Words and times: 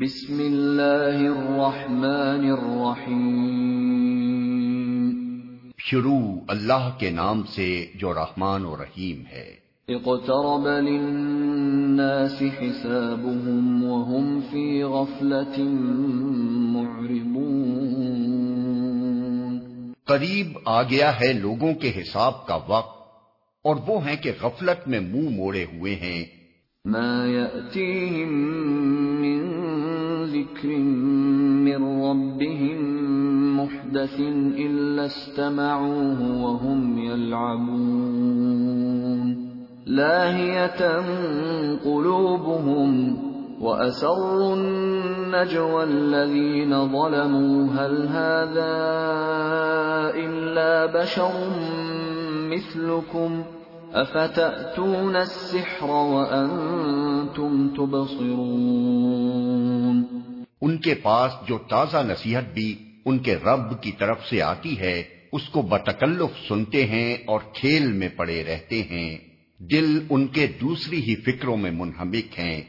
بسم 0.00 0.38
اللہ 0.38 1.18
الرحمن 1.18 2.50
الرحیم۔ 2.50 3.48
شروع 5.78 6.40
اللہ 6.48 6.90
کے 6.98 7.10
نام 7.10 7.42
سے 7.42 7.86
جو 7.94 8.14
رحمان 8.14 8.64
و 8.64 8.76
رحیم 8.76 9.22
ہے۔ 9.32 9.56
اقترب 9.88 10.68
للناس 10.68 12.42
حسابهم 12.42 13.84
وهم 13.84 14.40
في 14.50 14.82
غفلة 14.82 15.68
معرضون۔ 16.72 17.52
قریب 20.04 20.58
آ 20.64 20.82
گیا 20.82 21.20
ہے 21.20 21.32
لوگوں 21.32 21.74
کے 21.74 21.92
حساب 21.98 22.46
کا 22.46 22.58
وقت 22.68 22.98
اور 23.64 23.76
وہ 23.86 24.06
ہیں 24.06 24.16
کہ 24.16 24.32
غفلت 24.42 24.88
میں 24.88 25.00
منہ 25.00 25.30
موڑے 25.30 25.64
ہوئے 25.64 25.94
ہیں۔ 25.94 26.24
ما 26.84 27.24
يأتيهم 27.26 28.44
من 29.20 29.57
ذكر 30.54 30.68
من 30.68 32.02
ربهم 32.02 32.80
محدث 33.60 34.20
إلا 34.58 35.06
استمعوه 35.06 36.42
وهم 36.42 36.98
يلعبون 36.98 38.18
لاهية 39.86 41.02
قلوبهم 41.84 43.18
وأسروا 43.60 44.54
النجوى 44.54 45.84
الذين 45.84 46.88
ظلموا 46.88 47.66
هل 47.66 48.06
هذا 48.06 48.76
إلا 50.14 50.86
بشر 51.02 51.32
مثلكم 52.50 53.42
أفتأتون 53.94 55.16
السحر 55.16 55.90
وأنتم 55.90 57.68
تبصرون 57.68 59.28
ان 60.60 60.76
کے 60.78 60.94
پاس 60.94 61.32
جو 61.48 61.58
تازہ 61.58 61.96
نصیحت 61.96 62.44
بھی 62.44 62.78
ان 63.04 63.18
کے 63.18 63.34
رب 63.34 63.82
کی 63.82 63.92
طرف 63.92 64.26
سے 64.26 64.42
آتی 64.42 64.78
ہے، 64.78 65.02
اس 65.32 65.48
کو 65.48 65.62
بتکلف 65.62 66.48
سنتے 66.48 66.86
ہیں 66.86 67.16
اور 67.26 67.40
کھیل 67.54 67.92
میں 67.92 68.08
پڑے 68.16 68.44
رہتے 68.44 68.82
ہیں۔ 68.82 69.18
دل 69.58 70.06
ان 70.10 70.26
کے 70.26 70.46
دوسری 70.46 71.00
ہی 71.00 71.14
فکروں 71.14 71.56
میں 71.56 71.70
منہمک 71.70 72.38
ہیں۔ 72.38 72.62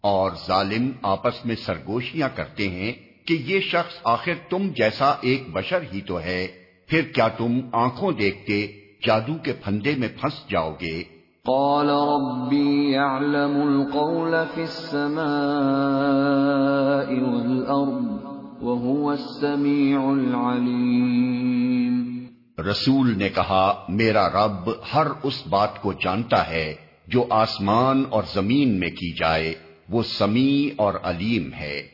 اور 0.00 0.30
ظالم 0.46 0.90
آپس 1.02 1.46
میں 1.46 1.56
سرگوشیاں 1.56 2.28
کرتے 2.34 2.68
ہیں 2.68 2.92
کہ 3.26 3.34
یہ 3.34 3.60
شخص 3.60 3.94
آخر 4.04 4.32
تم 4.50 4.68
جیسا 4.76 5.14
ایک 5.20 5.42
بشر 5.48 5.78
ہی 5.92 6.00
تو 6.00 6.20
ہے۔ 6.20 6.46
پھر 6.86 7.02
کیا 7.02 7.28
تم 7.28 7.60
آنکھوں 7.72 8.12
دیکھتے 8.12 8.66
جادو 9.06 9.34
کے 9.34 9.52
پھندے 9.52 9.94
میں 9.96 10.08
پھنس 10.20 10.50
جاؤ 10.50 10.74
گے؟ 10.80 11.02
قال 11.46 11.88
ربي 11.88 12.92
يعلم 12.92 13.62
القول 13.62 14.34
في 14.54 14.62
السماء 14.62 17.28
والأرض 17.28 18.18
وهو 18.62 19.10
السميع 19.10 20.00
العليم۔ 20.00 22.24
رسول 22.70 23.18
نے 23.18 23.28
کہا، 23.28 23.84
میرا 23.88 24.28
رب 24.28 24.70
ہر 24.94 25.06
اس 25.22 25.46
بات 25.46 25.82
کو 25.82 25.92
جانتا 25.92 26.48
ہے 26.48 26.74
جو 27.06 27.24
آسمان 27.30 28.04
اور 28.10 28.22
زمین 28.34 28.80
میں 28.80 28.88
کی 28.88 29.12
جائے، 29.12 29.54
وہ 29.88 30.02
سمیع 30.02 30.72
اور 30.76 30.94
علیم 31.02 31.52
ہے۔ 31.52 31.93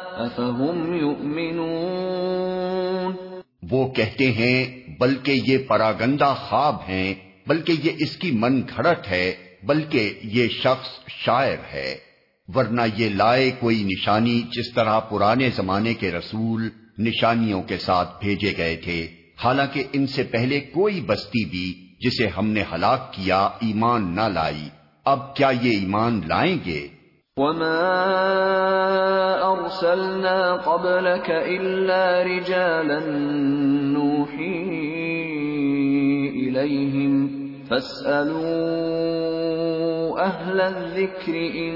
أفهم 0.27 0.93
يؤمنون 0.93 1.81
وہ 3.71 3.87
کہتے 3.87 4.31
ہیں، 4.31 4.65
بلکہ 4.99 5.31
یہ 5.31 5.57
پراگندہ 5.67 6.35
خواب 6.39 6.75
ہیں، 6.89 7.13
بلکہ 7.47 7.73
یہ 7.83 7.91
اس 7.99 8.17
کی 8.17 8.31
من 8.31 8.61
گھڑت 8.61 9.07
ہے، 9.07 9.33
بلکہ 9.63 10.13
یہ 10.23 10.47
شخص 10.47 11.09
شاعر 11.09 11.57
ہے۔ 11.73 11.97
ورنہ 12.55 12.81
یہ 12.97 13.09
لائے 13.09 13.51
کوئی 13.59 13.83
نشانی 13.83 14.41
جس 14.41 14.73
طرح 14.73 14.99
پرانے 14.99 15.49
زمانے 15.49 15.93
کے 15.93 16.11
رسول 16.11 16.69
نشانیوں 16.97 17.61
کے 17.63 17.77
ساتھ 17.77 18.23
بھیجے 18.23 18.53
گئے 18.57 18.75
تھے۔ 18.75 19.07
حالانکہ 19.43 19.83
ان 19.93 20.07
سے 20.07 20.23
پہلے 20.23 20.59
کوئی 20.59 21.01
بستی 21.01 21.45
بھی 21.45 21.87
جسے 22.01 22.27
ہم 22.27 22.47
نے 22.47 22.63
ہلاک 22.73 23.13
کیا 23.13 23.39
ایمان 23.39 24.15
نہ 24.15 24.21
لائی۔ 24.21 24.69
اب 25.05 25.35
کیا 25.35 25.51
یہ 25.61 25.71
ایمان 25.71 26.21
لائیں 26.27 26.57
گے؟ 26.65 26.87
وما 27.41 27.83
ارسلنا 29.51 30.53
قبلك 30.55 31.29
الا 31.29 32.23
رجالا 32.23 32.99
نوحي 33.93 34.63
اليهم 36.35 37.13
فاسالوا 37.69 39.01
اهل 40.25 40.61
الذكر 40.61 41.35
ان 41.63 41.73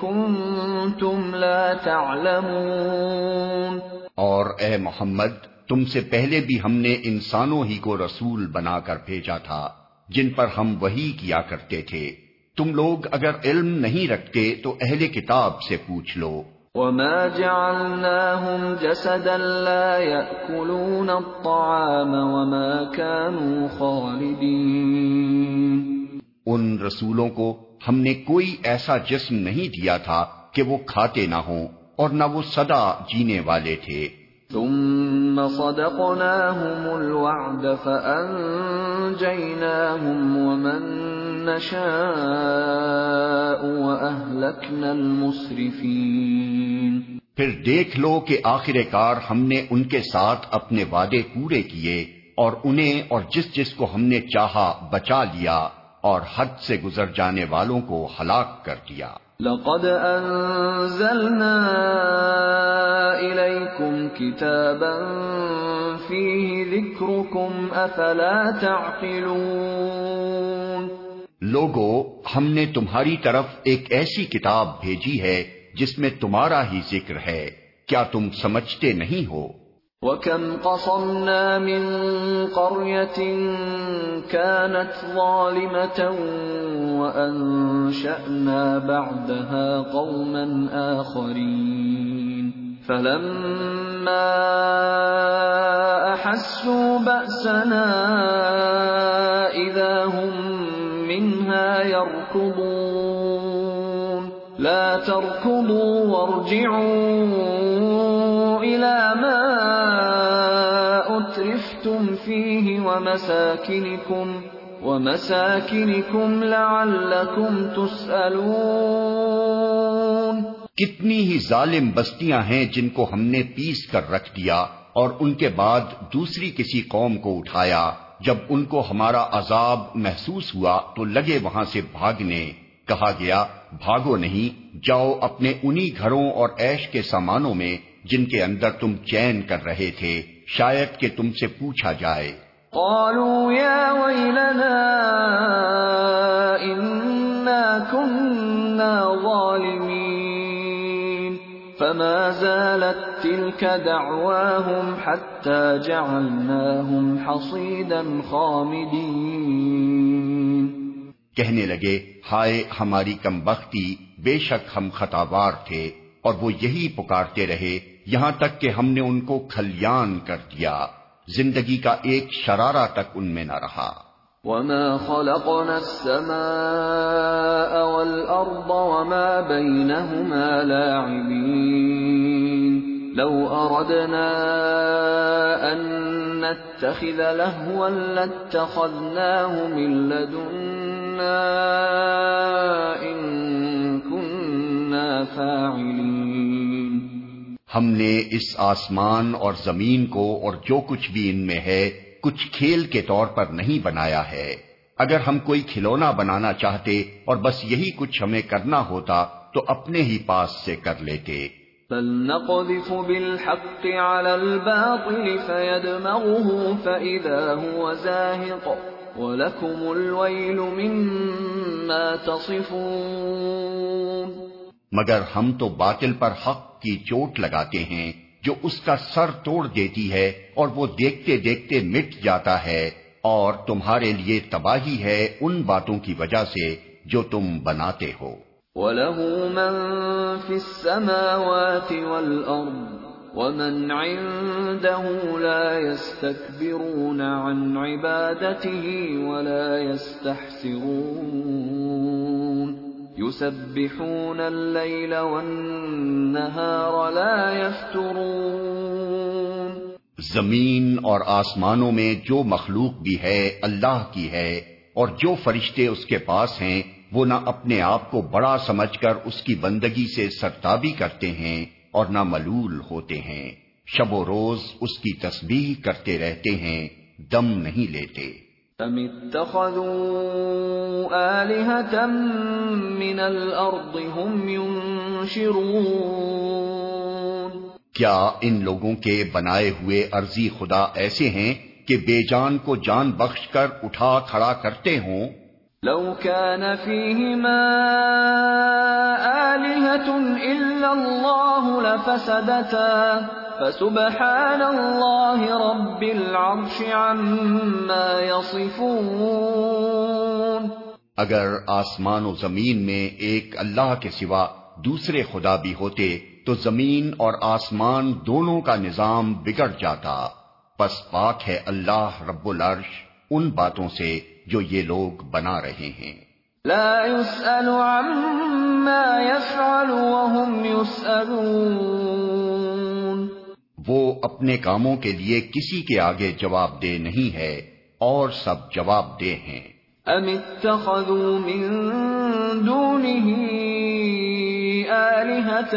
كنتم 0.00 1.34
لا 1.34 1.72
تعلمون 1.84 3.78
اور 4.14 4.46
اے 4.58 4.76
محمد، 4.76 5.32
تم 5.68 5.84
سے 5.84 6.00
پہلے 6.00 6.40
بھی 6.40 6.56
ہم 6.64 6.72
نے 6.72 6.92
انسانوں 7.04 7.62
ہی 7.64 7.78
کو 7.78 7.92
رسول 7.98 8.40
بنا 8.46 8.78
کر 8.80 8.96
بھیجا 9.06 9.38
تھا، 9.38 9.68
جن 10.08 10.30
پر 10.30 10.46
ہم 10.58 10.76
وہی 10.80 11.12
کیا 11.20 11.40
کرتے 11.40 11.82
تھے۔ 11.82 12.21
تم 12.56 12.74
لوگ 12.74 12.98
اگر 13.10 13.30
علم 13.44 13.66
نہیں 13.66 14.10
رکھتے 14.10 14.54
تو 14.64 14.74
اہل 14.80 15.06
کتاب 15.06 15.62
سے 15.62 15.76
پوچھ 15.86 16.18
لو۔ 16.18 16.42
وما 16.74 17.26
جعلناهم 17.26 18.74
جسدا 18.80 19.36
لا 19.36 19.98
يأكلون 19.98 21.10
الطعام 21.10 22.14
وما 22.14 22.96
كانوا 22.96 23.66
خالدين۔ 23.78 26.06
ان 26.46 26.78
رسولوں 26.78 27.28
کو 27.28 27.58
ہم 27.88 27.98
نے 27.98 28.14
کوئی 28.14 28.56
ایسا 28.64 28.96
جسم 28.96 29.34
نہیں 29.34 29.68
دیا 29.68 29.96
تھا 29.96 30.26
کہ 30.52 30.62
وہ 30.62 30.76
کھاتے 30.86 31.26
نہ 31.26 31.34
ہوں 31.34 31.68
اور 31.96 32.10
نہ 32.10 32.24
وہ 32.32 32.42
سدا 32.42 33.04
جینے 33.08 33.40
والے 33.40 33.76
تھے۔ 33.76 34.08
ثم 34.52 35.48
صدقناهم 35.48 36.94
الوعد 36.94 37.84
فأنجيناهم 37.84 40.36
ومن 40.36 41.21
نشاء 41.48 43.66
وأهلكنا 43.66 44.90
المسرفين. 44.90 47.00
پھر 47.36 47.50
دیکھ 47.66 48.00
لو 48.00 48.20
کہ 48.20 48.38
آخر 48.44 48.72
کار 48.90 49.14
ہم 49.30 49.38
نے 49.38 49.66
ان 49.70 49.84
کے 49.84 50.00
ساتھ 50.12 50.46
اپنے 50.50 50.84
وعدے 50.92 51.22
پورے 51.34 51.62
کیے 51.62 52.06
اور 52.36 52.52
انہیں 52.64 53.02
اور 53.08 53.20
جس 53.34 53.54
جس 53.54 53.74
کو 53.74 53.86
ہم 53.94 54.00
نے 54.00 54.20
چاہا 54.20 54.88
بچا 54.92 55.24
لیا 55.24 55.68
اور 56.00 56.20
حد 56.36 56.60
سے 56.60 56.76
گزر 56.84 57.06
جانے 57.06 57.44
والوں 57.50 57.80
کو 57.80 58.08
ہلاک 58.20 58.64
کر 58.64 58.74
دیا۔ 58.88 59.08
لقد 59.40 59.84
انزلنا 59.84 61.68
اليكم 63.20 64.08
كتابا 64.08 64.98
فيه 66.08 66.70
ذكركم 66.70 67.66
افلا 67.74 68.50
تعقلون. 68.60 71.01
لوگو، 71.42 72.20
ہم 72.36 72.46
نے 72.46 72.66
تمہاری 72.66 73.16
طرف 73.16 73.44
ایک 73.62 73.92
ایسی 73.92 74.24
کتاب 74.24 74.68
بھیجی 74.80 75.22
ہے 75.22 75.44
جس 75.74 75.98
میں 75.98 76.10
تمہارا 76.20 76.72
ہی 76.72 76.80
ذکر 76.90 77.16
ہے۔ 77.26 77.50
کیا 77.86 78.02
تم 78.02 78.30
سمجھتے 78.30 78.92
نہیں 78.92 79.30
ہو؟ 79.30 79.62
وكم 80.02 80.56
قصمنا 80.62 81.58
من 81.58 81.82
قرية 82.54 83.22
كانت 84.30 85.06
ظالمة 85.14 86.10
وأنشأنا 87.00 88.18
بعدها 88.78 89.82
قوما 89.92 90.66
آخرين 90.98 92.50
فلما 92.86 94.28
أحسوا 96.12 96.98
بأسنا 96.98 97.84
إذا 99.54 100.04
هم 100.04 100.51
منها 101.12 101.82
يركضون. 101.84 102.72
لا 104.58 104.96
تركضوا 105.06 106.06
وارجعوا 106.06 106.92
إلى 108.62 109.20
ما 109.20 109.42
أترفتم 111.08 112.06
فيه 112.28 112.80
ومساكنكم 112.84 114.32
ومساكنكم 114.82 116.42
لعلكم 116.42 117.66
تسألون. 117.76 118.52
کتنی 120.76 121.18
ہی 121.18 121.38
ظالم 121.48 121.90
بستیاں 121.94 122.42
ہیں 122.42 122.64
جن 122.64 122.88
کو 122.88 123.06
ہم 123.12 123.22
نے 123.22 123.42
پیس 123.56 123.86
کر 123.86 124.10
رکھ 124.10 124.36
دیا 124.36 124.60
اور 124.92 125.10
ان 125.20 125.34
کے 125.34 125.48
بعد 125.48 125.80
دوسری 126.12 126.50
کسی 126.50 126.82
قوم 126.82 127.16
کو 127.16 127.38
اٹھایا۔ 127.38 127.90
جب 128.24 128.34
ان 128.48 128.64
کو 128.64 128.84
ہمارا 128.90 129.24
عذاب 129.32 129.78
محسوس 129.94 130.54
ہوا 130.54 130.80
تو 130.96 131.04
لگے 131.04 131.38
وہاں 131.42 131.64
سے 131.64 131.80
بھاگنے۔ 131.92 132.50
کہا 132.88 133.10
گیا، 133.20 133.44
بھاگو 133.72 134.16
نہیں، 134.16 134.76
جاؤ 134.88 135.18
اپنے 135.20 135.52
انہی 135.62 135.90
گھروں 135.98 136.30
اور 136.30 136.48
ایش 136.58 136.88
کے 136.88 137.02
سامانوں 137.02 137.54
میں 137.54 137.76
جن 138.04 138.24
کے 138.24 138.42
اندر 138.42 138.70
تم 138.70 138.96
چین 138.96 139.42
کر 139.42 139.64
رہے 139.64 139.90
تھے، 139.98 140.22
شاید 140.46 141.00
کہ 141.00 141.08
تم 141.16 141.32
سے 141.32 141.46
پوچھا 141.46 141.92
جائے۔ 141.92 142.32
قالوا 142.70 143.52
يا 143.52 143.92
ويلنا، 143.92 144.86
إنا 146.64 147.78
كنا 147.90 149.14
ظالمين۔ 149.22 150.41
فما 151.82 152.30
زالت 152.30 153.22
تلك 153.22 153.64
دعواهم 153.84 154.94
حتى 155.04 155.78
جعلناهم 155.84 157.16
حصيدا 157.28 158.02
خامدين۔ 158.30 159.42
کہنے 161.36 161.66
لگے، 161.66 162.20
ہائے 162.32 162.64
ہماری 162.80 163.12
کم 163.12 163.40
بختی، 163.40 163.96
بے 164.18 164.38
شک 164.38 164.70
ہم 164.76 164.88
خطاوار 164.94 165.52
تھے، 165.66 165.90
اور 166.22 166.34
وہ 166.40 166.52
یہی 166.52 166.88
پکارتے 166.88 167.46
رہے، 167.46 167.78
یہاں 168.06 168.30
تک 168.38 168.60
کہ 168.60 168.68
ہم 168.68 168.86
نے 168.86 169.00
ان 169.00 169.20
کو 169.20 169.38
کھلیان 169.38 170.18
کر 170.26 170.36
دیا۔ 170.36 170.86
زندگی 171.36 171.76
کا 171.76 171.96
ایک 172.02 172.32
شرارہ 172.32 172.86
تک 172.92 173.10
ان 173.14 173.26
میں 173.26 173.44
نہ 173.44 173.52
رہا۔ 173.52 174.11
وما 174.44 174.98
خلقنا 174.98 175.76
السماء 175.78 177.72
والأرض 177.88 178.70
وما 178.70 179.40
بينهما 179.40 180.62
لاعبين 180.64 181.92
لو 183.14 183.46
أردنا 183.46 184.32
أن 185.72 185.78
نتخذ 186.40 187.32
لهوا 187.32 187.88
لاتخذناه 187.88 189.66
من 189.68 190.08
لدنا 190.08 191.38
إن 193.02 193.20
كنا 194.00 195.24
فاعلين 195.24 196.12
ہم 197.74 197.84
نے 197.84 198.14
اس 198.30 198.54
آسمان 198.58 199.34
اور 199.34 199.52
زمین 199.64 200.06
کو 200.06 200.24
اور 200.42 200.54
جو 200.68 200.80
کچھ 200.88 201.10
بھی 201.10 201.22
ان 201.30 201.46
میں 201.46 201.60
ہے 201.60 202.01
کچھ 202.22 202.52
کھیل 202.52 202.84
کے 202.84 203.02
طور 203.02 203.26
پر 203.26 203.46
نہیں 203.46 203.84
بنایا 203.84 204.30
ہے۔ 204.30 204.54
اگر 204.98 205.20
ہم 205.20 205.38
کوئی 205.38 205.60
کھلونا 205.60 206.10
بنانا 206.10 206.52
چاہتے 206.52 207.02
اور 207.24 207.36
بس 207.36 207.64
یہی 207.64 207.90
کچھ 207.96 208.22
ہمیں 208.22 208.42
کرنا 208.42 208.88
ہوتا 208.88 209.26
تو 209.54 209.64
اپنے 209.66 210.02
ہی 210.02 210.18
پاس 210.18 210.50
سے 210.64 210.76
کر 210.76 210.94
لیتے۔ 211.00 211.48
بالحق 212.90 213.84
على 213.84 214.30
الباطل 214.30 215.38
فيدمغه 215.46 216.70
فإذا 216.84 217.54
هو 217.54 217.92
زاهق 217.92 218.68
ولكم 219.18 219.88
الويل 219.88 220.58
مما 220.58 222.16
تصفون۔ 222.24 224.48
مگر 224.92 225.20
ہم 225.36 225.52
تو 225.52 225.68
باطل 225.68 226.12
پر 226.12 226.30
حق 226.46 226.80
کی 226.80 226.96
چوٹ 226.96 227.40
لگاتے 227.40 227.78
ہیں۔ 227.78 228.21
جو 228.44 228.54
اس 228.62 228.80
کا 228.80 228.96
سر 228.96 229.30
توڑ 229.44 229.66
دیتی 229.66 230.12
ہے 230.12 230.32
اور 230.54 230.68
وہ 230.74 230.86
دیکھتے 230.86 231.36
دیکھتے 231.36 231.80
مٹ 231.80 232.24
جاتا 232.24 232.66
ہے 232.66 232.90
اور 233.22 233.54
تمہارے 233.66 234.12
لیے 234.12 234.40
تباہی 234.50 235.02
ہے 235.02 235.36
ان 235.40 235.62
باتوں 235.62 235.98
کی 235.98 236.14
وجہ 236.18 236.44
سے 236.44 236.76
جو 237.04 237.22
تم 237.22 237.58
بناتے 237.62 238.12
ہو۔ 238.20 238.36
وَلَهُ 238.74 239.48
مَن 239.48 239.74
فِي 240.46 240.54
السَّمَاوَاتِ 240.54 242.04
وَالْأَرْضِ 242.04 243.04
وَمَنْ 243.34 243.90
عِندَهُ 243.90 245.38
لَا 245.38 245.78
يَسْتَكْبِرُونَ 245.78 247.22
عَنْ 247.22 247.76
عِبَادَتِهِ 247.76 249.28
وَلَا 249.28 249.78
يَسْتَحْسِرُونَ 249.78 252.11
يسبحون 253.18 254.40
الليل 254.40 255.12
والنهار 255.12 257.12
لا 257.12 257.66
يفترون. 257.66 259.92
زمین 260.18 260.96
اور 261.02 261.20
آسمانوں 261.26 261.92
میں 261.92 262.14
جو 262.14 262.42
مخلوق 262.42 262.92
بھی 262.92 263.22
ہے، 263.22 263.58
اللہ 263.62 264.04
کی 264.12 264.30
ہے، 264.30 264.60
اور 264.94 265.08
جو 265.08 265.34
فرشتے 265.44 265.86
اس 265.86 266.06
کے 266.06 266.18
پاس 266.18 266.60
ہیں، 266.60 266.82
وہ 267.12 267.26
نہ 267.26 267.34
اپنے 267.44 267.80
آپ 267.80 268.10
کو 268.10 268.22
بڑا 268.22 268.58
سمجھ 268.58 268.98
کر 268.98 269.12
اس 269.24 269.42
کی 269.42 269.54
بندگی 269.54 270.06
سے 270.16 270.28
سرتابی 270.40 270.90
کرتے 270.90 271.30
ہیں 271.30 271.64
اور 271.90 272.06
نہ 272.06 272.22
ملول 272.22 272.80
ہوتے 272.90 273.18
ہیں۔ 273.18 273.52
شب 273.86 274.12
و 274.12 274.24
روز 274.24 274.58
اس 274.80 274.98
کی 274.98 275.16
تسبیح 275.16 275.82
کرتے 275.82 276.18
رہتے 276.18 276.50
ہیں، 276.50 276.88
دم 277.32 277.44
نہیں 277.44 277.92
لیتے۔ 277.92 278.51
ام 278.80 278.98
اتخذوا 278.98 279.88
آلهة 281.12 282.06
من 282.06 283.20
الارض 283.20 283.96
هم 283.96 284.48
ينشرون 284.48 285.92
کیا 287.94 288.16
ان 288.42 288.54
لوگوں 288.64 288.94
کے 289.02 289.16
بنائے 289.32 289.70
ہوئے 289.82 289.98
ارضی 290.14 290.48
خدا 290.58 290.82
ایسے 291.02 291.26
ہیں 291.30 291.52
کہ 291.88 291.96
بے 292.06 292.18
جان 292.30 292.52
کو 292.64 292.76
جان 292.86 293.06
بخش 293.18 293.42
کر 293.52 293.66
اٹھا 293.82 294.12
کھڑا 294.30 294.52
کرتے 294.62 294.92
ہوں؟ 294.98 295.22
لو 295.82 296.14
كان 296.14 296.76
فيهما 296.76 297.60
آلهة 299.54 300.08
إلا 300.52 300.92
الله 300.92 301.82
لفسدتا 301.82 303.41
فسبحان 303.60 304.62
الله 304.62 305.52
رب 305.52 306.00
العرش 306.00 306.92
عما 306.92 308.20
يصفون 308.20 310.68
اگر 311.16 311.48
آسمان 311.66 312.24
و 312.24 312.34
زمین 312.34 312.86
میں 312.86 313.20
ایک 313.20 313.58
اللہ 313.58 313.94
کے 314.00 314.10
سوا 314.10 314.46
دوسرے 314.84 315.22
خدا 315.22 315.56
بھی 315.56 315.74
ہوتے 315.80 316.18
تو 316.46 316.54
زمین 316.54 317.14
اور 317.18 317.32
آسمان 317.40 318.14
دونوں 318.26 318.60
کا 318.60 318.76
نظام 318.76 319.34
بگڑ 319.34 319.70
جاتا۔ 319.80 320.28
پس 320.78 321.10
پاک 321.10 321.48
ہے 321.48 321.60
اللہ 321.66 322.08
رب 322.28 322.48
العرش 322.48 323.04
ان 323.30 323.50
باتوں 323.50 323.88
سے 323.88 324.20
جو 324.46 324.60
یہ 324.60 324.82
لوگ 324.82 325.24
بنا 325.30 325.62
رہے 325.62 325.70
ہیں۔ 325.70 326.24
لا 326.64 327.06
يسأل 327.06 327.68
عما 327.68 329.22
يفعل 329.22 329.90
وهم 329.90 330.64
يسألون۔ 330.64 332.51
وہ 333.88 334.00
اپنے 334.22 334.56
کاموں 334.56 334.96
کے 335.02 335.12
لیے 335.12 335.40
کسی 335.54 335.82
کے 335.82 336.00
آگے 336.00 336.32
جواب 336.38 336.82
دہ 336.82 336.98
نہیں 337.02 337.34
ہے 337.36 337.54
اور 338.08 338.30
سب 338.44 338.70
جواب 338.72 339.20
دہ 339.20 339.34
ہیں۔ 339.48 339.62
ام 340.06 340.24
اتخذوا 340.28 341.38
من 341.38 341.60
دونه 342.66 343.26
آلهة 344.90 345.74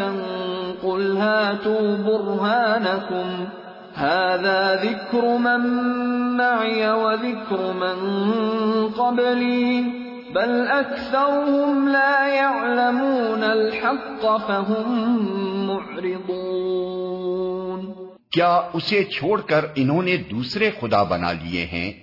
قل 0.84 1.18
هاتوا 1.18 1.98
برهانكم 1.98 3.28
هذا 3.96 4.76
ذكر 4.84 5.38
من 5.38 5.62
معي 6.38 6.90
وذكر 6.92 7.74
من 7.74 7.98
قبلي 8.90 9.84
بل 10.36 10.68
أكثرهم 10.68 11.90
لا 11.90 12.28
يعلمون 12.28 13.44
الحق 13.44 14.26
فهم 14.48 14.88
معرضون 15.68 16.95
کیا 18.36 18.70
اسے 18.74 19.04
چھوڑ 19.04 19.42
کر 19.42 19.66
انہوں 19.76 20.02
نے 20.04 20.18
دوسرے 20.18 20.72
خدا 20.80 21.04
بنا 21.04 21.32
لیے 21.32 21.66
ہیں؟ 21.66 21.94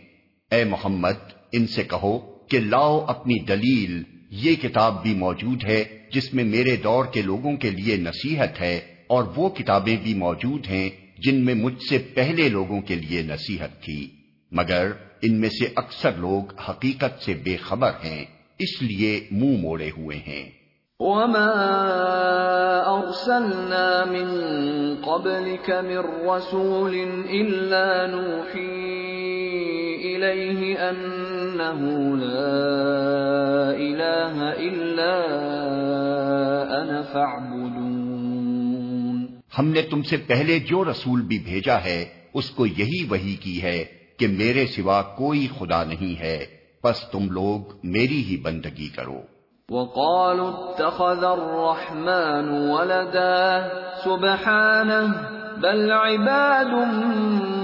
اے 0.50 0.64
محمد، 0.64 1.32
ان 1.52 1.66
سے 1.66 1.82
کہو 1.84 2.18
کہ 2.50 2.60
لاؤ 2.60 3.04
اپنی 3.08 3.38
دلیل۔ 3.38 4.02
یہ 4.30 4.54
کتاب 4.54 5.02
بھی 5.02 5.14
موجود 5.14 5.64
ہے 5.64 5.84
جس 6.12 6.34
میں 6.34 6.44
میرے 6.44 6.76
دور 6.76 7.04
کے 7.04 7.22
لوگوں 7.22 7.56
کے 7.56 7.70
لیے 7.70 7.96
نصیحت 7.96 8.60
ہے، 8.60 8.80
اور 9.06 9.24
وہ 9.36 9.48
کتابیں 9.48 9.96
بھی 10.02 10.14
موجود 10.14 10.66
ہیں 10.66 10.88
جن 11.18 11.44
میں 11.44 11.54
مجھ 11.54 11.82
سے 11.88 11.98
پہلے 11.98 12.48
لوگوں 12.48 12.80
کے 12.80 12.94
لیے 12.94 13.22
نصیحت 13.22 13.82
تھی۔ 13.82 14.08
مگر 14.52 14.92
ان 15.22 15.40
میں 15.40 15.48
سے 15.48 15.68
اکثر 15.74 16.12
لوگ 16.16 16.60
حقیقت 16.68 17.22
سے 17.22 17.34
بے 17.34 17.56
خبر 17.56 17.90
ہیں، 18.04 18.24
اس 18.58 18.82
لیے 18.82 19.20
منہ 19.30 19.58
موڑے 19.58 19.90
ہوئے 19.96 20.18
ہیں۔ 20.26 20.61
وما 21.02 21.52
ارسلنا 22.86 24.04
من 24.04 24.28
قبلك 25.04 25.70
من 25.70 26.28
رسول 26.30 26.94
الا 27.28 28.06
نوحي 28.06 29.02
اليه 30.14 30.90
انه 30.90 31.80
لا 32.16 32.62
اله 33.76 34.36
الا 34.58 35.14
انا 36.80 37.02
فاعبدون 37.12 37.82
ہم 39.58 39.68
نے 39.68 39.82
تم 39.82 40.02
سے 40.02 40.16
پہلے 40.16 40.58
جو 40.58 40.84
رسول 40.84 41.22
بھی 41.22 41.38
بھیجا 41.38 41.76
ہے، 41.84 42.04
اس 42.34 42.50
کو 42.50 42.66
یہی 42.66 43.04
وہی 43.10 43.36
کی 43.36 43.62
ہے 43.62 43.84
کہ 44.16 44.28
میرے 44.28 44.66
سوا 44.66 45.02
کوئی 45.02 45.46
خدا 45.58 45.84
نہیں 45.84 46.20
ہے۔ 46.20 46.46
پس 46.82 46.96
تم 47.12 47.30
لوگ 47.30 47.76
میری 47.82 48.24
ہی 48.24 48.36
بندگی 48.36 48.88
کرو۔ 48.88 49.31
وقالوا 49.72 50.48
اتخذ 50.48 51.24
الرحمن 51.24 52.48
ولدا 52.70 53.68
سبحانه 54.04 55.06
بل 55.62 55.92
عباد 55.92 56.72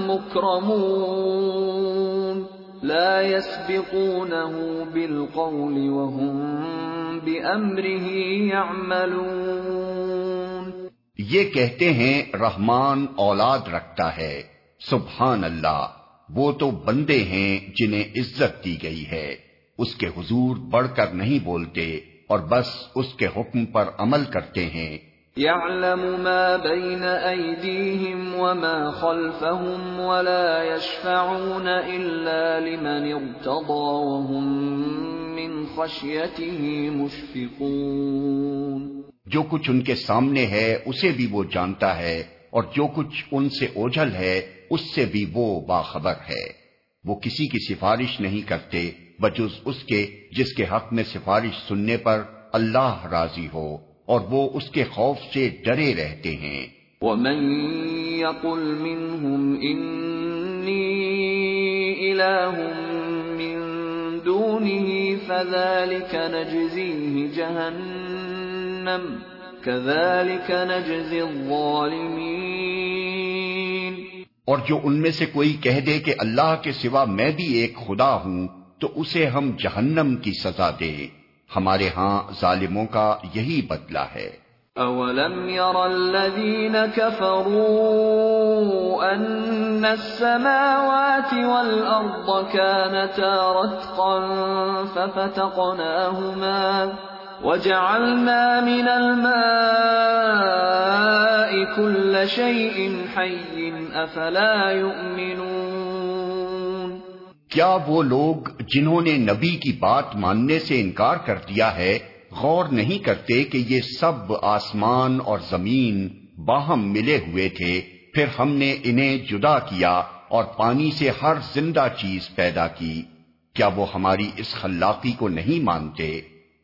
مكرمون 0.07 1.89
لا 2.83 3.21
يسبقونه 3.21 4.53
بالقول 4.93 5.75
وهم 5.89 7.19
بأمره 7.19 8.07
يعملون 8.53 10.09
یہ 11.17 11.43
کہتے 11.49 11.93
ہیں 11.93 12.15
رحمان 12.35 13.05
اولاد 13.15 13.59
رکھتا 13.73 14.17
ہے، 14.17 14.43
سبحان 14.79 15.43
اللہ، 15.43 15.85
وہ 16.29 16.51
تو 16.51 16.71
بندے 16.71 17.19
ہیں 17.23 17.59
جنہیں 17.75 18.05
عزت 18.17 18.65
دی 18.65 18.75
گئی 18.83 19.05
ہے۔ 19.11 19.48
اس 19.79 19.95
کے 19.95 20.07
حضور 20.07 20.57
بڑھ 20.57 20.87
کر 20.95 21.07
نہیں 21.07 21.45
بولتے 21.45 21.99
اور 22.27 22.39
بس 22.39 22.67
اس 22.95 23.13
کے 23.13 23.25
حکم 23.25 23.65
پر 23.65 23.89
عمل 23.97 24.25
کرتے 24.25 24.65
ہیں۔ 24.65 24.97
يعلم 25.37 25.99
ما 25.99 26.55
بين 26.55 27.03
أيديهم 27.29 28.35
وما 28.35 28.89
خلفهم 28.89 29.99
ولا 29.99 30.63
يشفعون 30.63 31.67
إلا 31.67 32.59
لمن 32.59 32.87
ارتضى 32.87 33.69
وهم 33.69 35.35
من 35.35 35.65
خشيته 35.75 36.91
مشفقون۔ 36.91 39.01
جو 39.25 39.43
کچھ 39.43 39.69
ان 39.69 39.81
کے 39.81 39.95
سامنے 39.95 40.45
ہے 40.45 40.79
اسے 40.85 41.09
بھی 41.09 41.27
وہ 41.31 41.43
جانتا 41.51 41.97
ہے 41.97 42.23
اور 42.49 42.63
جو 42.63 42.87
کچھ 42.87 43.23
ان 43.31 43.49
سے 43.49 43.65
اوجھل 43.65 44.13
ہے 44.13 44.41
اس 44.69 44.95
سے 44.95 45.05
بھی 45.05 45.25
وہ 45.33 45.61
باخبر 45.61 46.11
ہے۔ 46.11 46.59
وہ 47.03 47.15
کسی 47.15 47.47
کی 47.47 47.73
سفارش 47.73 48.19
نہیں 48.19 48.49
کرتے 48.49 48.91
بجز 49.21 49.59
اس 49.65 49.83
کے 49.83 50.07
جس 50.31 50.53
کے 50.53 50.63
حق 50.63 50.93
میں 50.93 51.03
سفارش 51.03 51.67
سننے 51.67 51.97
پر 51.97 52.23
اللہ 52.53 53.07
راضی 53.11 53.47
ہو 53.53 53.77
اور 54.05 54.21
وہ 54.29 54.49
اس 54.53 54.69
کے 54.69 54.83
خوف 54.83 55.17
سے 55.33 55.49
ڈرے 55.65 55.95
رہتے 55.95 56.35
ہیں۔ 56.35 56.67
وَمَن 57.01 58.11
يَقُلْ 58.11 58.79
مِنْهُمْ 58.79 59.59
إِنِّي 59.59 61.93
إِلَهٌ 61.93 62.75
مِّن 63.25 63.59
دُونِهِ 64.25 65.15
فَذَلِكَ 65.27 66.17
نَجْزِيهِ 66.17 67.35
جَهَنَّمْ 67.35 69.15
كَذَلِكَ 69.61 70.53
نَجْزِي 70.53 71.19
الظَّالِمِينَ۔ 71.19 74.19
اور 74.45 74.57
جو 74.67 74.79
ان 74.83 75.01
میں 75.01 75.11
سے 75.11 75.25
کوئی 75.25 75.53
کہہ 75.53 75.71
دے 75.71 75.99
کہ 75.99 76.13
اللہ 76.17 76.55
کے 76.63 76.71
سوا 76.71 77.05
میں 77.05 77.31
بھی 77.31 77.53
ایک 77.53 77.75
خدا 77.75 78.15
ہوں 78.15 78.47
تو 78.81 78.87
اسے 78.95 79.25
ہم 79.25 79.51
جہنم 79.59 80.15
کی 80.15 80.31
سزا 80.31 80.69
دے۔ 80.79 81.07
ہمارے 81.55 81.89
ہاں 81.97 82.21
ظالموں 82.41 82.85
کا 82.85 83.15
یہی 83.33 83.67
بدلہ 83.69 84.05
ہے۔ 84.15 84.29
اولم 84.75 85.49
ير 85.49 85.75
الذين 85.75 86.75
كفروا 86.95 89.05
ان 89.05 89.85
السماوات 89.89 91.33
والارض 91.33 92.51
كانتا 92.51 93.53
رتقا 93.53 94.83
ففتقناهما 94.93 96.85
وجعلنا 97.43 98.59
من 98.59 98.87
الماء 98.87 101.75
كل 101.75 102.27
شيء 102.27 102.91
حي 103.17 103.71
افلا 103.93 104.71
يؤمنون 104.71 105.78
کیا 107.49 107.77
وہ 107.87 108.03
لوگ 108.03 108.49
جنہوں 108.59 109.01
نے 109.01 109.17
نبی 109.17 109.55
کی 109.55 109.71
بات 109.71 110.15
ماننے 110.15 110.59
سے 110.59 110.81
انکار 110.81 111.17
کر 111.17 111.35
دیا 111.35 111.75
ہے، 111.75 111.99
غور 112.31 112.65
نہیں 112.65 112.97
کرتے 112.97 113.43
کہ 113.43 113.57
یہ 113.69 113.79
سب 113.99 114.33
آسمان 114.41 115.19
اور 115.25 115.39
زمین 115.49 116.07
باہم 116.45 116.91
ملے 116.91 117.17
ہوئے 117.17 117.49
تھے، 117.49 117.81
پھر 118.13 118.25
ہم 118.39 118.51
نے 118.51 118.75
انہیں 118.83 119.17
جدا 119.17 119.59
کیا 119.59 120.01
اور 120.29 120.43
پانی 120.43 120.91
سے 120.91 121.09
ہر 121.21 121.33
زندہ 121.53 121.87
چیز 121.97 122.35
پیدا 122.35 122.67
کی۔ 122.67 123.01
کیا 123.53 123.67
وہ 123.67 123.85
ہماری 123.95 124.31
اس 124.37 124.53
خلاقی 124.53 125.11
کو 125.11 125.27
نہیں 125.27 125.63
مانتے؟ 125.63 126.21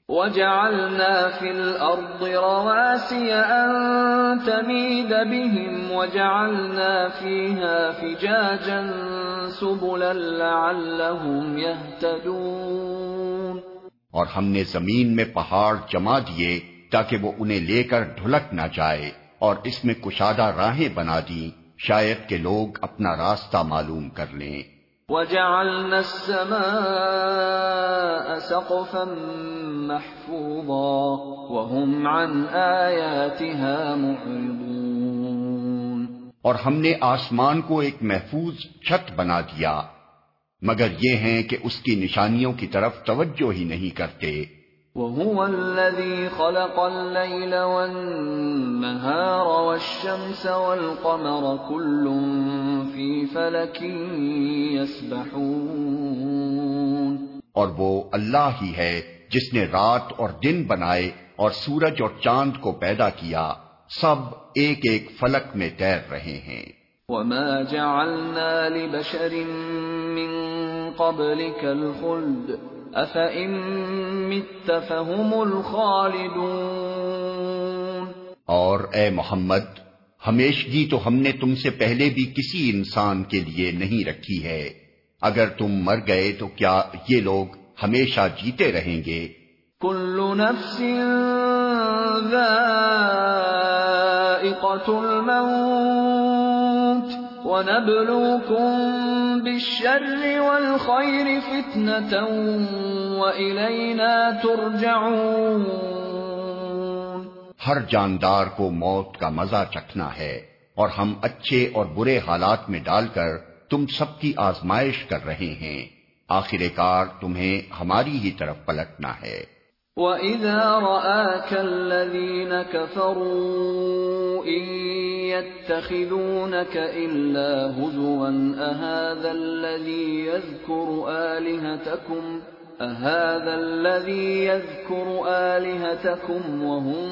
وجعلنا 0.10 1.30
في 1.30 1.52
الأرض 1.52 2.24
رواسي 2.24 3.34
أن 3.34 4.46
تميد 4.46 5.10
بهم 5.10 5.92
وجعلنا 5.92 7.10
فيها 7.10 7.92
فجاجا 7.92 8.94
سبلا 9.50 10.14
لعلهم 10.14 11.58
يهتدون. 11.58 13.60
اور 14.12 14.26
ہم 14.38 14.44
نے 14.44 14.64
زمین 14.64 15.16
میں 15.16 15.26
پہاڑ 15.26 15.78
جما 15.90 16.20
دیے 16.20 16.60
تاکہ 16.92 17.18
وہ 17.18 17.32
انہیں 17.40 17.60
لے 17.60 17.84
کر 17.84 18.04
ڈھلک 18.04 18.54
نہ 18.54 18.68
جائے 18.74 19.12
اور 19.40 19.56
اس 19.64 19.86
میں 19.86 19.94
کشادہ 19.94 20.52
راہیں 20.58 20.90
بنا 20.94 21.20
دی 21.20 21.50
شاید 21.78 22.30
کہ 22.30 22.38
لوگ 22.38 22.78
اپنا 22.82 23.18
راستہ 23.18 23.58
معلوم 23.58 24.10
کر 24.10 24.26
لیں۔ 24.34 24.75
وَجَعَلْنَا 25.10 25.98
السَّمَاءَ 25.98 28.40
سَقْفًا 28.40 29.16
مَحْفُوظًا 29.66 31.54
وَهُمْ 31.54 32.08
عَنْ 32.08 32.56
آيَاتِهَا 32.56 33.96
مُعْرِضُونَ. 33.96 36.30
اور 36.42 36.56
ہم 36.56 36.74
نے 36.74 36.94
آسمان 37.02 37.62
کو 37.62 37.80
ایک 37.80 37.96
محفوظ 38.02 38.58
چھت 38.58 39.12
بنا 39.16 39.42
دیا، 39.42 39.82
مگر 40.62 40.88
یہ 41.02 41.16
ہیں 41.16 41.44
کہ 41.44 41.58
اس 41.64 41.80
کی 41.80 41.96
نشانیوں 41.96 42.54
کی 42.54 42.68
طرف 42.68 43.04
توجہ 43.04 43.54
ہی 43.54 43.64
نہیں 43.64 43.98
کرتے۔ 43.98 44.46
وهو 44.96 45.46
الذي 45.46 46.30
خلق 46.30 46.80
الليل 46.80 47.56
والنهار 47.56 49.48
والشمس 49.48 50.46
والقمر 50.46 51.60
كل 51.70 52.10
في 52.94 53.26
فلك 53.26 53.82
يسبحون. 54.82 57.40
اور 57.54 57.68
وہ 57.78 58.04
اللہ 58.12 58.50
ہی 58.62 58.74
ہے 58.78 59.02
جس 59.30 59.54
نے 59.54 59.64
رات 59.64 60.14
اور 60.18 60.30
دن 60.30 60.68
بنائے 60.68 61.12
اور 61.36 61.52
سورج 61.52 62.02
اور 62.02 62.10
چاند 62.24 62.52
کو 62.62 62.72
پیدا 62.72 63.10
کیا 63.10 63.54
سب 63.90 64.16
ایک 64.56 64.80
ایک 64.92 65.12
فلک 65.20 65.56
میں 65.56 65.70
تیر 65.78 66.12
رہے 66.12 66.20
ہیں۔ 66.20 66.66
وما 67.10 67.62
جعلنا 67.62 68.70
لبشر 68.70 69.34
من 70.16 70.30
قبلك 70.98 71.64
الخلد 71.64 72.56
اور 78.46 78.80
اے 78.94 79.10
محمد 79.10 79.80
ہمیشگی 80.28 80.88
تو 80.92 81.08
ہم 81.08 81.16
نے 81.16 81.32
تم 81.32 81.56
سے 81.56 81.70
پہلے 81.70 82.10
بھی 82.10 82.26
کسی 82.26 82.70
انسان 82.70 83.24
کے 83.24 83.40
لیے 83.40 83.72
نہیں 83.72 84.10
رکھی 84.10 84.44
ہے۔ 84.44 84.70
اگر 85.22 85.50
تم 85.50 85.68
مر 85.68 85.96
گئے 86.08 86.32
تو 86.32 86.48
کیا 86.48 86.84
یہ 87.10 87.22
لوگ 87.22 87.46
ہمیشہ 87.84 88.22
جیتے 88.42 88.72
رہیں 88.72 89.06
گے؟ 89.06 89.28
کل 89.82 90.38
نفس 90.38 90.82
ذائقت 92.32 94.90
الموت 94.90 96.05
وَنَبْلُوكُمْ 97.46 98.82
بِالشَّرِّ 99.42 100.38
وَالْخَيْرِ 100.38 101.40
فِتْنَةً 101.46 102.24
وَإِلَيْنَا 103.20 104.30
تُرْجَعُونَ. 104.42 105.64
ہر 107.68 107.78
جاندار 107.90 108.48
کو 108.48 108.72
موت 108.72 109.18
کا 109.18 109.30
مزہ 109.30 109.64
چکھنا 109.72 110.18
ہے 110.18 110.36
اور 110.76 110.90
ہم 110.90 111.14
اچھے 111.22 111.72
اور 111.74 111.86
برے 111.86 112.20
حالات 112.28 112.70
میں 112.70 112.80
ڈال 112.80 113.08
کر 113.14 113.38
تم 113.70 113.86
سب 113.86 114.20
کی 114.20 114.34
آزمائش 114.38 115.04
کر 115.04 115.26
رہے 115.26 115.56
ہیں۔ 115.62 115.86
آخر 116.30 116.64
کار 116.76 117.06
تمہیں 117.22 117.74
ہماری 117.80 118.20
ہی 118.20 118.32
طرف 118.32 118.56
پلٹنا 118.66 119.14
ہے۔ 119.22 119.55
وَإِذَا 119.98 120.80
رَآكَ 120.80 121.54
الَّذِينَ 121.54 122.62
كَفَرُوا 122.62 124.46
إِن 124.46 124.64
يَتَّخِذُونَكَ 125.32 126.78
إِلَّا 126.78 127.72
هُزُوًا 127.80 128.56
أَهَذَا 128.58 129.32
الَّذِي 129.32 130.26
يَذْكُرُ 130.26 130.88
آلِهَتَكُمْ 131.08 132.40
أَهَذَا 132.82 133.56
الَّذِي 133.56 134.46
يَذْكُرُ 134.46 135.08
آلِهَتَكُمْ 135.28 136.64
وَهُمْ 136.64 137.10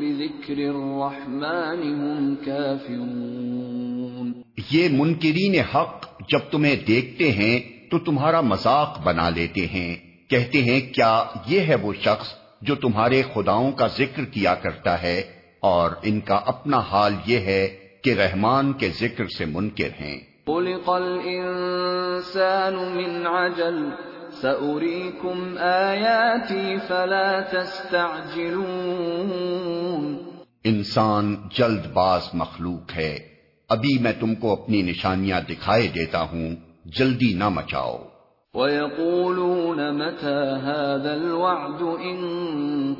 بِذِكْرِ 0.00 0.58
الرَّحْمَنِ 0.68 1.80
هُمْ 1.82 2.34
كَافِرُونَ 2.44 4.32
یہ 4.70 4.88
منکرین 4.92 5.54
حق 5.60 6.20
جب 6.28 6.38
تمہیں 6.50 6.76
دیکھتے 6.76 7.32
ہیں 7.32 7.60
تو 7.90 7.98
تمہارا 7.98 8.40
مذاق 8.40 8.98
بنا 9.04 9.28
لیتے 9.30 9.66
ہیں۔ 9.66 10.05
کہتے 10.28 10.58
ہیں 10.58 10.94
کیا 10.94 11.24
یہ 11.46 11.60
ہے 11.60 11.74
وہ 11.74 11.92
شخص 12.00 12.28
جو 12.62 12.74
تمہارے 12.74 13.22
خداؤں 13.34 13.72
کا 13.72 13.86
ذکر 13.86 14.24
کیا 14.24 14.54
کرتا 14.54 15.02
ہے؟ 15.02 15.22
اور 15.60 15.90
ان 16.02 16.20
کا 16.20 16.40
اپنا 16.46 16.78
حال 16.78 17.14
یہ 17.26 17.38
ہے 17.38 17.76
کہ 18.02 18.14
رحمان 18.14 18.72
کے 18.72 18.88
ذکر 18.88 19.24
سے 19.38 19.44
منکر 19.44 19.88
ہیں۔ 20.00 20.20
خلق 20.46 20.90
الانسان 20.90 22.74
من 22.74 23.26
عجل 23.26 23.90
آياتي 25.58 26.76
فلا 26.88 27.40
تستعجلون۔ 27.40 30.16
انسان 30.64 31.36
جلد 31.54 31.86
باز 31.86 32.22
مخلوق 32.34 32.96
ہے۔ 32.96 33.18
ابھی 33.68 34.00
میں 34.00 34.12
تم 34.20 34.34
کو 34.34 34.52
اپنی 34.52 34.82
نشانیاں 34.82 35.40
دکھائے 35.40 35.88
دیتا 35.94 36.20
ہوں 36.20 36.56
جلدی 36.84 37.34
نہ 37.34 37.48
مچاؤ۔ 37.48 38.05
وَيَقُولُونَ 38.56 39.94
مَتَى 39.94 40.60
هَذَا 40.64 41.14
الْوَعْدُ 41.14 41.82
إِن 41.82 42.18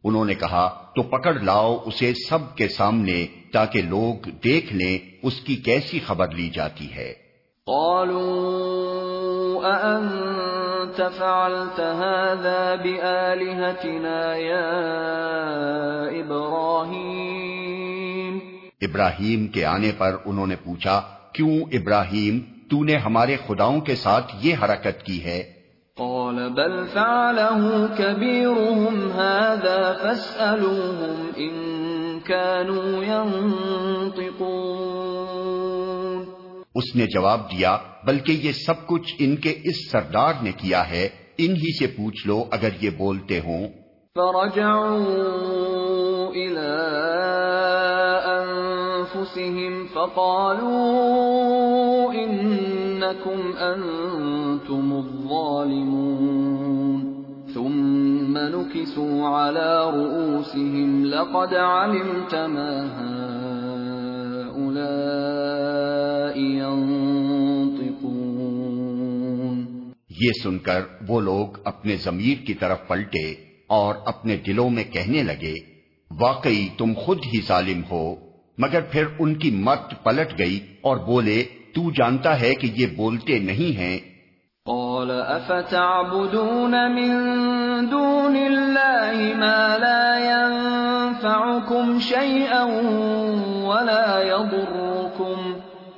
انہوں 0.03 0.25
نے 0.25 0.33
کہا 0.35 0.80
تو 0.95 1.01
پکڑ 1.01 1.33
لاؤ 1.33 1.77
اسے 1.85 2.13
سب 2.29 2.55
کے 2.55 2.67
سامنے 2.67 3.25
تاکہ 3.53 3.81
لوگ 3.81 4.29
دیکھ 4.43 4.73
لیں 4.73 5.19
اس 5.23 5.41
کی 5.41 5.55
کیسی 5.55 5.99
خبر 5.99 6.31
لی 6.31 6.49
جاتی 6.49 6.95
ہے۔ 6.95 7.13
قالوا 7.65 9.63
أأنت 9.63 10.81
أنت 10.81 10.97
فعلت 10.97 11.79
هذا 11.79 12.75
بآلهتنا 12.83 14.35
يا 14.35 14.71
إبراهيم؟ 16.23 18.39
ابراہیم 18.81 19.47
کے 19.47 19.65
آنے 19.65 19.91
پر 19.97 20.15
انہوں 20.25 20.47
نے 20.47 20.55
پوچھا 20.55 21.01
کیوں 21.33 21.49
ابراہیم 21.49 22.39
تو 22.69 22.83
نے 22.83 22.95
ہمارے 22.95 23.37
خداؤں 23.47 23.81
کے 23.81 23.95
ساتھ 23.95 24.31
یہ 24.41 24.55
حرکت 24.61 25.03
کی 25.03 25.23
ہے؟ 25.23 25.60
قال 25.97 26.49
بل 26.49 26.87
فعله 26.87 27.87
كبيرهم 27.97 29.11
هذا 29.11 29.93
فاسألوهم 29.93 31.15
إن 31.37 31.71
كانوا 32.19 33.03
ينطقون. 33.03 34.21
اس 36.75 36.95
نے 36.95 37.05
جواب 37.07 37.51
دیا 37.51 37.77
بلکہ 38.03 38.31
یہ 38.31 38.51
سب 38.51 38.87
کچھ 38.87 39.15
ان 39.19 39.35
کے 39.35 39.49
اس 39.49 39.91
سردار 39.91 40.33
نے 40.41 40.51
کیا 40.51 40.89
ہے 40.89 41.09
انہی 41.37 41.77
سے 41.79 41.87
پوچھ 41.87 42.27
لو 42.27 42.43
اگر 42.51 42.69
یہ 42.81 42.89
بولتے 42.97 43.39
ہوں۔ 43.39 43.67
فرجعوا 44.15 45.07
إلى 46.33 46.77
أنفسهم 48.43 49.87
فقالوا 49.87 51.11
إنكم 53.11 53.39
أنتم 53.57 54.93
الظالمون 54.93 56.41
ثم 57.53 58.37
نكسوا 58.37 59.27
على 59.27 59.89
رؤوسهم 59.89 61.05
لقد 61.05 61.53
علمت 61.53 62.35
ما 62.35 62.89
هؤلاء 64.51 66.37
ينطقون 66.39 67.21
یہ 70.21 70.31
سن 70.43 70.55
کر 70.59 70.81
وہ 71.07 71.17
لوگ 71.21 71.47
اپنے 71.63 71.93
ضمیر 71.95 72.37
کی 72.47 72.53
طرف 72.53 72.79
پلٹے 72.87 73.27
اور 73.67 73.95
اپنے 74.05 74.33
دلوں 74.47 74.69
میں 74.69 74.83
کہنے 74.83 75.21
لگے، 75.23 75.55
واقعی 76.11 76.65
تم 76.77 76.89
خود 76.97 77.19
ہی 77.33 77.39
ظالم 77.47 77.81
ہو، 77.91 78.05
مگر 78.57 78.81
پھر 78.91 79.05
ان 79.19 79.31
کی 79.35 79.49
مت 79.51 79.85
پلٹ 80.03 80.29
گئی 80.39 80.57
اور 80.81 80.97
بولے 80.97 81.39
تو 81.75 81.91
جانتا 81.91 82.39
ہے 82.39 82.55
کہ 82.55 82.71
یہ 82.75 82.85
بولتے 82.95 83.39
نہیں 83.39 83.77
ہیں۔ 83.77 83.99
قال 84.65 85.11
افتعبدون 85.11 86.71
من 86.71 87.11
دون 87.91 88.35
الله 88.35 89.37
ما 89.37 89.77
لا 89.77 90.19
ينفعكم 90.19 91.99
شيئا 91.99 92.67
ولا 93.63 94.21
يضركم 94.21 95.53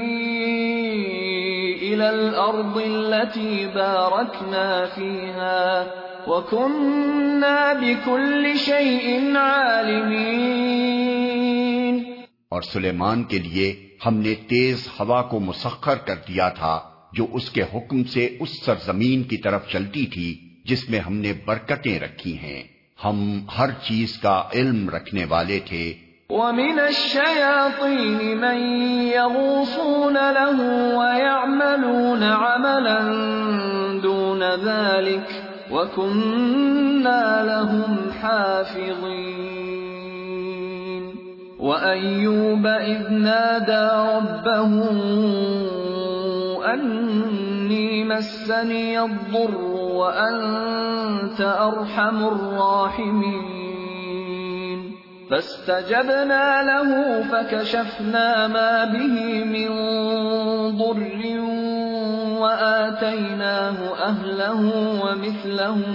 إِلَى 1.83 2.09
الْأَرْضِ 2.09 2.85
الَّتِي 2.85 3.67
بَارَكْنَا 3.67 4.85
فِيهَا 4.95 5.87
وَكُنَّا 6.27 7.73
بِكُلِّ 7.73 8.57
شَيْءٍ 8.57 9.37
عَالِمِينَ. 9.37 11.99
اور 12.49 12.63
سلیمان 12.63 13.25
کے 13.25 13.39
لیے 13.39 13.89
ہم 14.07 14.17
نے 14.17 14.35
تیز 14.35 14.89
ہوا 15.01 15.23
کو 15.23 15.41
مسخر 15.41 15.95
کر 15.95 16.17
دیا 16.29 16.49
تھا، 16.49 16.81
جو 17.13 17.27
اس 17.33 17.51
کے 17.51 17.63
حکم 17.63 18.05
سے 18.05 18.37
اس 18.41 18.65
سرزمین 18.65 19.23
کی 19.23 19.37
طرف 19.37 19.69
چلتی 19.69 20.07
تھی، 20.07 20.39
جس 20.65 20.91
میں 20.91 20.99
ہم 20.99 21.17
نے 21.17 21.33
برکتیں 21.47 22.01
رکھی 22.01 22.39
ہیں۔ 22.39 22.63
ہم 23.05 23.41
ہر 23.59 23.71
چیز 23.71 24.19
کا 24.19 24.43
علم 24.55 24.91
رکھنے 24.91 25.25
والے 25.29 25.61
تھے۔ 25.69 25.95
وَمِنَ 26.31 26.81
الشَّيَاطِينِ 26.81 28.35
مَن 28.35 28.57
يَغُوصُونَ 29.15 30.19
لَهُ 30.19 30.65
وَيَعْمَلُونَ 30.97 32.25
عَمَلًا 32.25 32.99
دُونَ 34.03 34.45
ذَلِكَ 34.65 35.33
وَكُنَّا 35.73 37.43
لَهُمْ 37.43 38.11
حَافِظِينَ۔ 38.23 39.33
وَأَيُّوبَ 41.59 42.69
إِذْ 42.69 43.11
نَادَى 43.11 43.89
رَبَّهُ 43.93 44.83
أَنِّي 46.75 48.05
مَسَّنِيَ 48.05 48.99
الضُّرُّ 48.99 49.72
وَأَنْتَ 49.93 51.41
أَرْحَمُ 51.41 52.25
الرَّاحِمِينَ. 52.25 53.63
فَاسْتَجَبْنَا 55.31 56.63
لَهُ 56.63 57.23
فَكَشَفْنَا 57.23 58.47
مَا 58.47 58.85
بِهِ 58.85 59.45
مِنْ 59.45 59.71
ضُرٍّ 60.77 61.21
وَآتَيْنَاهُ 62.43 63.79
أَهْلَهُ 64.09 64.61
وَمِثْلَهُمْ 65.05 65.95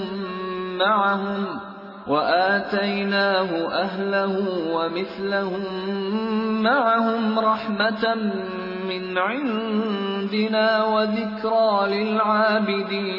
مَعَهُمْ 0.78 1.46
وَآتَيْنَاهُ 2.08 3.50
أَهْلَهُ 3.84 4.34
وَمِثْلَهُمْ 4.74 5.64
مَعَهُمْ 6.64 7.40
رَحْمَةً 7.40 8.04
مِّنْ 8.88 9.18
عِنْدِنَا 9.18 10.84
وَذِكْرَى 10.84 11.96
لِلْعَابِدِينَ. 11.96 13.18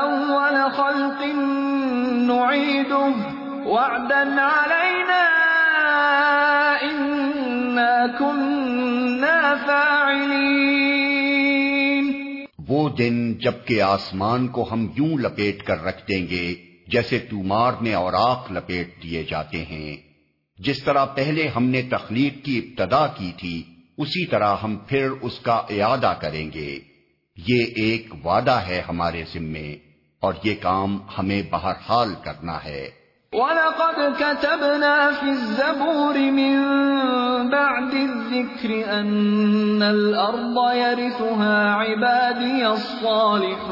أول 0.00 0.72
خلق 0.72 1.22
نعيده 2.30 3.12
وعدا 3.66 4.40
علينا 4.40 5.24
إنا 6.82 8.06
كنا 8.18 9.56
فاعلين 9.56 10.58
وہ 12.68 12.88
دن 12.98 13.34
جبکہ 13.38 13.82
آسمان 13.82 14.48
کو 14.48 14.72
ہم 14.72 14.80
یوں 14.96 15.18
لپیٹ 15.18 15.62
کر 15.62 15.78
رکھ 15.84 16.02
دیں 16.08 16.26
گے 16.30 16.67
جیسے 16.88 17.18
تومار 17.18 17.72
میں 17.80 17.94
اور 17.94 18.12
آخ 18.12 18.52
لپیٹ 18.52 19.02
دیے 19.02 19.22
جاتے 19.22 19.64
ہیں۔ 19.64 19.96
جس 20.58 20.84
طرح 20.84 21.04
پہلے 21.04 21.48
ہم 21.48 21.64
نے 21.64 21.82
تخلیق 21.82 22.44
کی 22.44 22.58
ابتدا 22.58 23.06
کی 23.06 23.32
تھی، 23.36 23.62
اسی 23.98 24.26
طرح 24.26 24.56
ہم 24.62 24.76
پھر 24.76 25.10
اس 25.22 25.40
کا 25.40 25.52
اعادہ 25.52 26.14
کریں 26.20 26.50
گے۔ 26.54 26.78
یہ 27.48 27.64
ایک 27.76 28.26
وعدہ 28.26 28.50
ہے 28.50 28.82
ہمارے 28.88 29.22
ذمے، 29.34 29.76
اور 30.20 30.34
یہ 30.44 30.54
کام 30.60 30.98
ہمیں 31.18 31.42
بہرحال 31.50 32.14
کرنا 32.24 32.64
ہے۔ 32.64 32.90
وَلَقَدْ 33.32 34.18
كَتَبْنَا 34.18 35.10
فِي 35.20 35.30
الزَّبُورِ 35.30 36.18
مِن 36.18 36.58
بَعْدِ 37.50 37.94
الذِّكْرِ 37.94 38.84
أَنَّ 39.00 39.84
الْأَرْضَ 39.84 40.76
يَرِثُهَا 40.76 41.82
عِبَادِيَ 41.82 42.64
الصَّالِحُونَ۔ 42.64 43.68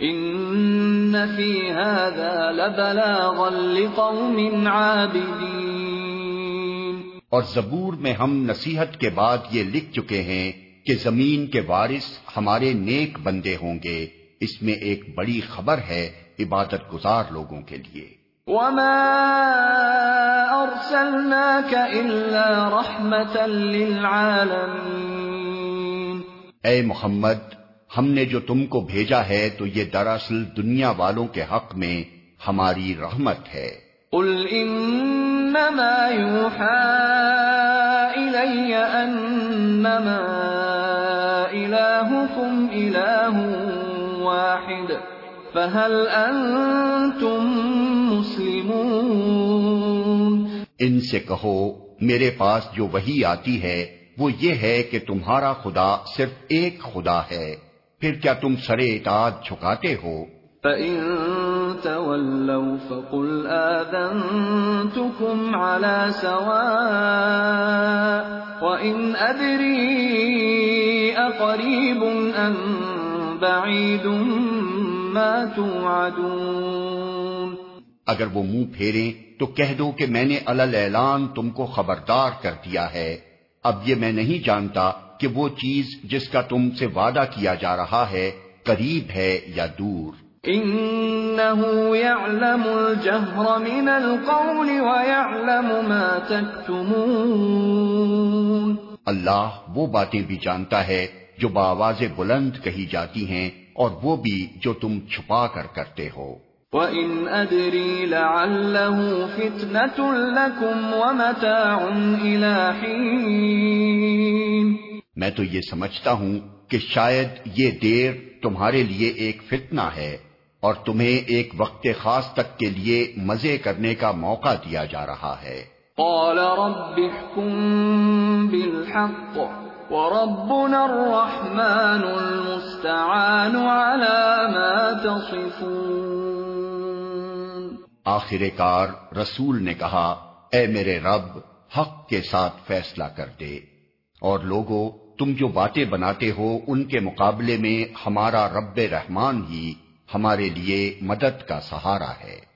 إِنَّ 0.00 1.01
فِي 1.12 1.70
هَذَا 1.70 2.50
لَبَلَاغًا 2.50 3.50
لِقَوْمٍ 3.50 4.66
عَابِدِينَ۔ 4.66 7.18
اور 7.28 7.42
زبور 7.42 7.92
میں 7.92 8.12
ہم 8.12 8.50
نصیحت 8.50 9.00
کے 9.00 9.10
بعد 9.10 9.38
یہ 9.50 9.62
لکھ 9.62 9.92
چکے 9.92 10.22
ہیں 10.22 10.52
کہ 10.86 10.94
زمین 11.02 11.46
کے 11.46 11.60
وارث 11.66 12.18
ہمارے 12.36 12.72
نیک 12.72 13.18
بندے 13.22 13.56
ہوں 13.62 13.78
گے۔ 13.84 14.06
اس 14.40 14.62
میں 14.62 14.72
ایک 14.72 15.14
بڑی 15.14 15.40
خبر 15.40 15.80
ہے 15.88 16.10
عبادت 16.40 16.92
گزار 16.92 17.24
لوگوں 17.30 17.60
کے 17.60 17.76
لیے۔ 17.76 18.22
وما 18.46 19.22
ارسلناك 20.50 21.74
الا 21.74 22.70
رحمتا 22.70 23.46
للعالمین 23.46 26.20
اے 26.64 26.82
محمد 26.82 27.61
ہم 27.98 28.06
نے 28.06 28.24
جو 28.24 28.40
تم 28.40 28.66
کو 28.66 28.80
بھیجا 28.80 29.28
ہے 29.28 29.48
تو 29.58 29.66
یہ 29.66 29.84
دراصل 29.84 30.44
دنیا 30.56 30.90
والوں 30.90 31.26
کے 31.26 31.42
حق 31.42 31.74
میں 31.74 32.02
ہماری 32.48 32.94
رحمت 33.00 33.54
ہے۔ 33.54 33.70
قل 34.12 34.46
انما 34.50 36.10
يوحى 36.10 36.88
الي 38.16 38.74
انما 38.74 40.18
الهكم 41.52 42.66
اله 42.72 43.40
واحد 44.22 44.92
فَهَلْ 45.52 46.28
أَنْتُمْ 46.28 47.72
مُسْلِمُونَ۔ 48.12 50.48
ان 50.78 51.00
سے 51.00 51.20
کہو 51.20 51.72
میرے 52.00 52.30
پاس 52.30 52.62
جو 52.72 52.86
وہی 52.86 53.24
آتی 53.24 53.62
ہے 53.62 53.96
وہ 54.18 54.30
یہ 54.40 54.54
ہے 54.54 54.82
کہ 54.82 54.98
تمہارا 55.06 55.52
خدا 55.52 55.96
صرف 56.16 56.30
ایک 56.48 56.80
خدا 56.80 57.22
ہے۔ 57.30 57.71
پھر 58.02 58.14
کیا 58.14 58.32
تم 58.32 58.56
سرے 58.56 58.96
اطاعت 58.96 59.44
جھکاتے 59.44 59.94
ہو؟ 59.94 60.24
فَإِن 60.62 61.00
تَوَلَّوْا 61.82 62.76
فَقُلْ 62.88 63.46
آذَنْتُكُمْ 63.46 65.54
عَلَى 65.54 66.10
سَوَاءٍ 66.10 68.62
وَإِنْ 68.62 69.16
أَدْرِي 69.20 71.16
أَقَرِيبٌ 71.16 72.02
أَمْ 72.46 72.54
بَعِيدٌ 73.40 74.06
اگر 78.06 78.26
وہ 78.32 78.42
منہ 78.42 78.64
پھیریں 78.76 79.38
تو 79.38 79.46
کہہ 79.46 79.74
دو 79.78 79.90
کہ 79.90 80.06
میں 80.06 80.24
نے 80.24 80.38
الل 80.46 80.74
اعلان 80.74 81.28
تم 81.28 81.50
کو 81.50 81.66
خبردار 81.66 82.30
کر 82.42 82.52
دیا 82.64 82.94
ہے۔ 82.94 83.18
اب 83.64 83.74
یہ 83.84 83.94
میں 83.94 84.12
نہیں 84.12 84.46
جانتا 84.46 84.92
کہ 85.22 85.28
وہ 85.28 85.48
چیز 85.48 85.86
جس 86.04 86.28
کا 86.28 86.40
تم 86.40 86.70
سے 86.70 86.86
وعدہ 86.86 87.24
کیا 87.34 87.54
جا 87.54 87.76
رہا 87.76 88.10
ہے 88.10 88.30
قریب 88.62 89.10
ہے 89.10 89.40
یا 89.46 89.66
دور۔ 89.78 90.22
من 93.60 93.88
القول 93.88 94.70
ما 95.88 96.18
تكتمون 96.28 98.76
اللہ 99.06 99.48
وہ 99.68 99.86
باتیں 99.86 100.22
بھی 100.22 100.36
جانتا 100.36 100.86
ہے 100.86 101.06
جو 101.38 101.48
بآواز 101.48 102.02
بلند 102.16 102.64
کہی 102.64 102.86
جاتی 102.86 103.28
ہیں 103.28 103.50
اور 103.72 103.90
وہ 104.02 104.16
بھی 104.16 104.48
جو 104.56 104.72
تم 104.72 104.98
چھپا 105.10 105.46
کر 105.46 105.62
کرتے 105.74 106.08
ہو۔ 106.16 106.34
وَإِنْ 106.72 107.42
أَدْرِي 107.42 108.06
لَعَلَّهُ 108.06 109.26
فِتْنَةٌ 109.36 110.14
لَكُمْ 110.14 110.92
وَمَتَاعٌ 110.92 111.92
إِلَى 112.22 112.82
حِينٍ۔ 112.82 114.91
میں 115.16 115.30
تو 115.30 115.42
یہ 115.42 115.60
سمجھتا 115.70 116.12
ہوں 116.12 116.40
کہ 116.68 116.78
شاید 116.78 117.28
یہ 117.44 117.70
دیر 117.70 118.12
تمہارے 118.42 118.82
لیے 118.82 119.08
ایک 119.08 119.42
فتنہ 119.48 119.80
ہے 119.96 120.16
اور 120.60 120.74
تمہیں 120.74 121.08
ایک 121.08 121.54
وقت 121.56 121.86
خاص 122.02 122.32
تک 122.32 122.58
کے 122.58 122.70
لیے 122.70 123.12
مزے 123.16 123.58
کرنے 123.58 123.94
کا 123.94 124.10
موقع 124.10 124.54
دیا 124.54 124.84
جا 124.84 125.06
رہا 125.06 125.36
ہے۔ 125.42 125.64
قال 125.96 126.38
رب 126.38 126.96
احكم 126.96 128.48
بالحق 128.48 129.38
وربنا 129.92 130.84
الرحمن 130.84 132.04
المستعان 132.04 133.56
على 133.56 134.52
ما 134.52 135.02
تصفون۔ 135.02 137.76
آخر 138.04 138.42
کار 138.56 138.88
رسول 139.16 139.62
نے 139.62 139.74
کہا 139.74 140.36
اے 140.52 140.66
میرے 140.66 140.98
رب 140.98 141.38
حق 141.78 142.08
کے 142.08 142.22
ساتھ 142.22 142.54
فیصلہ 142.66 143.04
کر 143.04 143.26
دے 143.40 143.60
اور 144.20 144.40
لوگوں 144.40 145.01
تم 145.24 145.32
جو 145.32 145.48
باتیں 145.48 145.84
بناتے 145.84 146.30
ہو، 146.30 146.58
ان 146.66 146.84
کے 146.84 147.00
مقابلے 147.00 147.56
میں 147.56 147.98
ہمارا 148.06 148.48
رب 148.48 148.78
رحمان 148.78 149.42
ہی 149.50 149.74
ہمارے 150.14 150.48
لیے 150.48 150.98
مدد 151.00 151.48
کا 151.48 151.60
سہارا 151.60 152.10
ہے۔ 152.24 152.51